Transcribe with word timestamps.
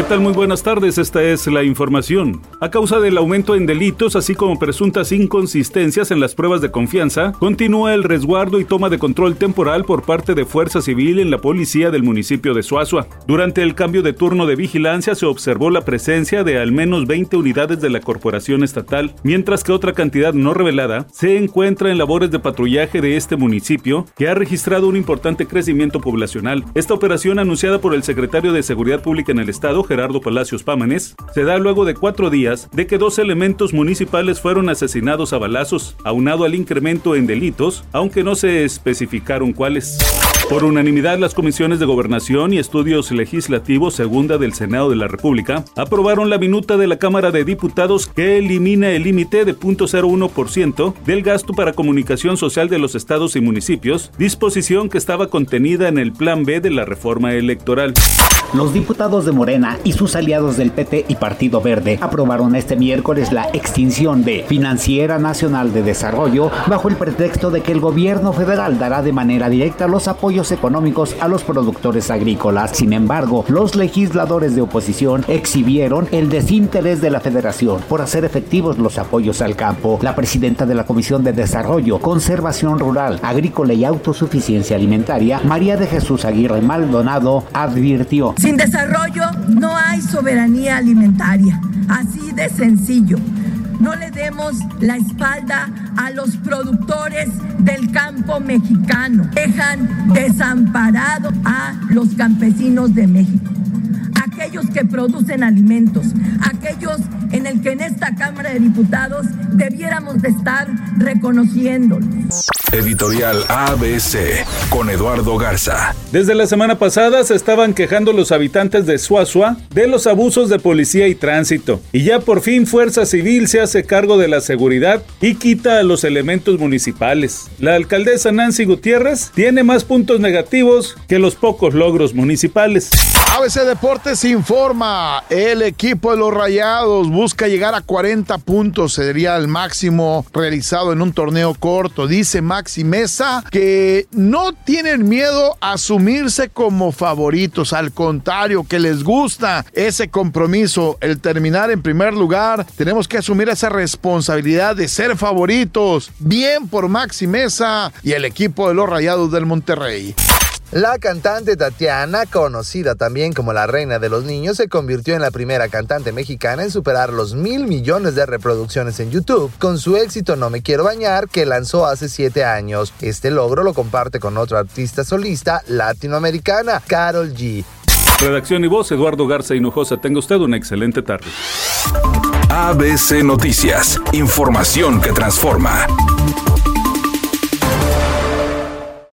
¿Qué 0.00 0.06
tal? 0.06 0.20
Muy 0.20 0.32
buenas 0.32 0.62
tardes, 0.62 0.96
esta 0.96 1.22
es 1.22 1.46
la 1.46 1.62
información. 1.62 2.40
A 2.58 2.70
causa 2.70 3.00
del 3.00 3.18
aumento 3.18 3.54
en 3.54 3.66
delitos, 3.66 4.16
así 4.16 4.34
como 4.34 4.58
presuntas 4.58 5.12
inconsistencias 5.12 6.10
en 6.10 6.20
las 6.20 6.34
pruebas 6.34 6.62
de 6.62 6.70
confianza, 6.70 7.32
continúa 7.32 7.92
el 7.92 8.02
resguardo 8.02 8.58
y 8.60 8.64
toma 8.64 8.88
de 8.88 8.98
control 8.98 9.36
temporal 9.36 9.84
por 9.84 10.04
parte 10.04 10.34
de 10.34 10.46
Fuerza 10.46 10.80
Civil 10.80 11.18
en 11.18 11.30
la 11.30 11.36
policía 11.36 11.90
del 11.90 12.02
municipio 12.02 12.54
de 12.54 12.62
Suazua. 12.62 13.08
Durante 13.26 13.62
el 13.62 13.74
cambio 13.74 14.00
de 14.00 14.14
turno 14.14 14.46
de 14.46 14.56
vigilancia 14.56 15.14
se 15.14 15.26
observó 15.26 15.68
la 15.68 15.84
presencia 15.84 16.44
de 16.44 16.58
al 16.58 16.72
menos 16.72 17.06
20 17.06 17.36
unidades 17.36 17.82
de 17.82 17.90
la 17.90 18.00
corporación 18.00 18.64
estatal, 18.64 19.14
mientras 19.22 19.64
que 19.64 19.72
otra 19.72 19.92
cantidad 19.92 20.32
no 20.32 20.54
revelada 20.54 21.08
se 21.12 21.36
encuentra 21.36 21.90
en 21.90 21.98
labores 21.98 22.30
de 22.30 22.38
patrullaje 22.38 23.02
de 23.02 23.18
este 23.18 23.36
municipio, 23.36 24.06
que 24.16 24.28
ha 24.28 24.34
registrado 24.34 24.88
un 24.88 24.96
importante 24.96 25.46
crecimiento 25.46 26.00
poblacional. 26.00 26.64
Esta 26.74 26.94
operación 26.94 27.38
anunciada 27.38 27.82
por 27.82 27.94
el 27.94 28.02
secretario 28.02 28.54
de 28.54 28.62
Seguridad 28.62 29.02
Pública 29.02 29.32
en 29.32 29.40
el 29.40 29.50
Estado, 29.50 29.89
Gerardo 29.90 30.20
Palacios 30.20 30.62
Pámanes, 30.62 31.16
se 31.34 31.42
da 31.42 31.58
luego 31.58 31.84
de 31.84 31.94
cuatro 31.94 32.30
días 32.30 32.68
de 32.70 32.86
que 32.86 32.96
dos 32.96 33.18
elementos 33.18 33.72
municipales 33.72 34.40
fueron 34.40 34.68
asesinados 34.68 35.32
a 35.32 35.38
balazos, 35.38 35.96
aunado 36.04 36.44
al 36.44 36.54
incremento 36.54 37.16
en 37.16 37.26
delitos, 37.26 37.82
aunque 37.90 38.22
no 38.22 38.36
se 38.36 38.64
especificaron 38.64 39.52
cuáles. 39.52 39.98
Por 40.50 40.64
unanimidad, 40.64 41.16
las 41.16 41.32
comisiones 41.32 41.78
de 41.78 41.86
Gobernación 41.86 42.52
y 42.52 42.58
Estudios 42.58 43.12
Legislativos 43.12 43.94
Segunda 43.94 44.36
del 44.36 44.52
Senado 44.52 44.90
de 44.90 44.96
la 44.96 45.06
República 45.06 45.64
aprobaron 45.76 46.28
la 46.28 46.38
minuta 46.38 46.76
de 46.76 46.88
la 46.88 46.98
Cámara 46.98 47.30
de 47.30 47.44
Diputados 47.44 48.08
que 48.08 48.38
elimina 48.38 48.90
el 48.90 49.04
límite 49.04 49.44
de 49.44 49.56
0.01% 49.56 50.94
del 51.04 51.22
gasto 51.22 51.52
para 51.52 51.72
comunicación 51.72 52.36
social 52.36 52.68
de 52.68 52.80
los 52.80 52.96
estados 52.96 53.36
y 53.36 53.40
municipios, 53.40 54.10
disposición 54.18 54.88
que 54.88 54.98
estaba 54.98 55.28
contenida 55.28 55.86
en 55.86 55.98
el 55.98 56.12
Plan 56.12 56.44
B 56.44 56.60
de 56.60 56.70
la 56.70 56.84
reforma 56.84 57.32
electoral. 57.34 57.94
Los 58.52 58.72
diputados 58.74 59.26
de 59.26 59.30
Morena 59.30 59.78
y 59.84 59.92
sus 59.92 60.16
aliados 60.16 60.56
del 60.56 60.72
PT 60.72 61.04
y 61.06 61.14
Partido 61.14 61.60
Verde 61.60 62.00
aprobaron 62.02 62.56
este 62.56 62.74
miércoles 62.74 63.30
la 63.30 63.44
extinción 63.52 64.24
de 64.24 64.44
Financiera 64.48 65.20
Nacional 65.20 65.72
de 65.72 65.84
Desarrollo 65.84 66.50
bajo 66.66 66.88
el 66.88 66.96
pretexto 66.96 67.52
de 67.52 67.60
que 67.60 67.70
el 67.70 67.78
gobierno 67.78 68.32
federal 68.32 68.80
dará 68.80 69.02
de 69.02 69.12
manera 69.12 69.48
directa 69.48 69.86
los 69.86 70.08
apoyos 70.08 70.39
económicos 70.52 71.14
a 71.20 71.28
los 71.28 71.44
productores 71.44 72.10
agrícolas. 72.10 72.70
Sin 72.72 72.92
embargo, 72.92 73.44
los 73.48 73.74
legisladores 73.76 74.54
de 74.54 74.62
oposición 74.62 75.24
exhibieron 75.28 76.08
el 76.10 76.28
desinterés 76.28 77.00
de 77.00 77.10
la 77.10 77.20
federación 77.20 77.80
por 77.88 78.00
hacer 78.00 78.24
efectivos 78.24 78.78
los 78.78 78.98
apoyos 78.98 79.42
al 79.42 79.56
campo. 79.56 79.98
La 80.02 80.14
presidenta 80.14 80.66
de 80.66 80.74
la 80.74 80.86
Comisión 80.86 81.22
de 81.22 81.32
Desarrollo, 81.32 81.98
Conservación 81.98 82.78
Rural, 82.78 83.20
Agrícola 83.22 83.74
y 83.74 83.84
Autosuficiencia 83.84 84.76
Alimentaria, 84.76 85.40
María 85.44 85.76
de 85.76 85.86
Jesús 85.86 86.24
Aguirre 86.24 86.62
Maldonado, 86.62 87.44
advirtió 87.52 87.90
sin 88.38 88.56
desarrollo 88.56 89.24
no 89.48 89.76
hay 89.76 90.00
soberanía 90.00 90.78
alimentaria. 90.78 91.60
Así 91.88 92.32
de 92.32 92.48
sencillo. 92.48 93.18
No 93.80 93.96
le 93.96 94.10
demos 94.10 94.56
la 94.80 94.96
espalda 94.96 95.68
a 95.96 96.10
los 96.10 96.36
productores 96.36 97.28
del 97.58 97.90
campo 97.90 98.38
mexicano. 98.38 99.28
Dejan 99.34 100.12
desamparado 100.12 101.30
a 101.44 101.80
los 101.88 102.14
campesinos 102.14 102.94
de 102.94 103.06
México. 103.06 103.59
Aquellos 104.50 104.74
que 104.74 104.84
producen 104.84 105.44
alimentos, 105.44 106.06
aquellos 106.42 106.98
en 107.30 107.46
el 107.46 107.62
que 107.62 107.70
en 107.70 107.82
esta 107.82 108.16
Cámara 108.16 108.50
de 108.50 108.58
Diputados 108.58 109.24
debiéramos 109.52 110.20
de 110.22 110.30
estar 110.30 110.66
reconociéndolos. 110.98 112.04
Editorial 112.72 113.44
ABC 113.48 114.44
con 114.68 114.90
Eduardo 114.90 115.36
Garza. 115.38 115.94
Desde 116.10 116.34
la 116.34 116.48
semana 116.48 116.80
pasada 116.80 117.22
se 117.22 117.36
estaban 117.36 117.74
quejando 117.74 118.12
los 118.12 118.32
habitantes 118.32 118.86
de 118.86 118.98
Suazua 118.98 119.56
de 119.72 119.86
los 119.86 120.08
abusos 120.08 120.48
de 120.48 120.58
policía 120.58 121.06
y 121.06 121.14
tránsito. 121.14 121.80
Y 121.92 122.02
ya 122.02 122.18
por 122.18 122.40
fin 122.40 122.66
Fuerza 122.66 123.06
Civil 123.06 123.46
se 123.46 123.60
hace 123.60 123.84
cargo 123.84 124.18
de 124.18 124.26
la 124.26 124.40
seguridad 124.40 125.04
y 125.20 125.36
quita 125.36 125.78
a 125.78 125.84
los 125.84 126.02
elementos 126.02 126.58
municipales. 126.58 127.48
La 127.60 127.76
alcaldesa 127.76 128.32
Nancy 128.32 128.64
Gutiérrez 128.64 129.30
tiene 129.32 129.62
más 129.62 129.84
puntos 129.84 130.18
negativos 130.18 130.96
que 131.06 131.20
los 131.20 131.36
pocos 131.36 131.72
logros 131.74 132.14
municipales. 132.14 132.90
ABC 133.40 133.64
Deportes 133.64 134.22
informa, 134.26 135.24
el 135.30 135.62
equipo 135.62 136.10
de 136.10 136.18
los 136.18 136.34
Rayados 136.34 137.08
busca 137.08 137.48
llegar 137.48 137.74
a 137.74 137.80
40 137.80 138.36
puntos, 138.36 138.92
sería 138.92 139.34
el 139.36 139.48
máximo 139.48 140.26
realizado 140.34 140.92
en 140.92 141.00
un 141.00 141.14
torneo 141.14 141.54
corto. 141.54 142.06
Dice 142.06 142.42
Maxi 142.42 142.84
Mesa 142.84 143.42
que 143.50 144.06
no 144.12 144.52
tienen 144.52 145.08
miedo 145.08 145.56
a 145.62 145.72
asumirse 145.72 146.50
como 146.50 146.92
favoritos, 146.92 147.72
al 147.72 147.92
contrario, 147.92 148.66
que 148.68 148.78
les 148.78 149.02
gusta 149.04 149.64
ese 149.72 150.10
compromiso, 150.10 150.98
el 151.00 151.18
terminar 151.18 151.70
en 151.70 151.80
primer 151.80 152.12
lugar. 152.12 152.66
Tenemos 152.76 153.08
que 153.08 153.16
asumir 153.16 153.48
esa 153.48 153.70
responsabilidad 153.70 154.76
de 154.76 154.86
ser 154.86 155.16
favoritos. 155.16 156.10
Bien 156.18 156.68
por 156.68 156.88
Maxi 156.88 157.26
Mesa 157.26 157.90
y 158.02 158.12
el 158.12 158.26
equipo 158.26 158.68
de 158.68 158.74
los 158.74 158.86
Rayados 158.86 159.32
del 159.32 159.46
Monterrey. 159.46 160.14
La 160.72 161.00
cantante 161.00 161.56
Tatiana, 161.56 162.26
conocida 162.26 162.94
también 162.94 163.32
como 163.32 163.52
la 163.52 163.66
reina 163.66 163.98
de 163.98 164.08
los 164.08 164.22
niños, 164.22 164.56
se 164.56 164.68
convirtió 164.68 165.14
en 165.14 165.20
la 165.20 165.32
primera 165.32 165.68
cantante 165.68 166.12
mexicana 166.12 166.62
en 166.62 166.70
superar 166.70 167.12
los 167.12 167.34
mil 167.34 167.66
millones 167.66 168.14
de 168.14 168.24
reproducciones 168.24 169.00
en 169.00 169.10
YouTube 169.10 169.50
con 169.58 169.78
su 169.78 169.96
éxito 169.96 170.36
No 170.36 170.48
me 170.48 170.62
quiero 170.62 170.84
bañar 170.84 171.28
que 171.28 171.44
lanzó 171.44 171.86
hace 171.86 172.08
siete 172.08 172.44
años. 172.44 172.92
Este 173.00 173.32
logro 173.32 173.64
lo 173.64 173.74
comparte 173.74 174.20
con 174.20 174.36
otra 174.36 174.60
artista 174.60 175.02
solista 175.02 175.60
latinoamericana, 175.66 176.80
Carol 176.86 177.34
G. 177.34 177.64
Redacción 178.20 178.64
y 178.64 178.68
voz, 178.68 178.92
Eduardo 178.92 179.26
Garza 179.26 179.56
Hinojosa. 179.56 179.96
Tenga 179.96 180.20
usted 180.20 180.36
una 180.36 180.56
excelente 180.56 181.02
tarde. 181.02 181.26
ABC 182.48 183.24
Noticias, 183.24 184.00
información 184.12 185.00
que 185.00 185.10
transforma. 185.10 185.88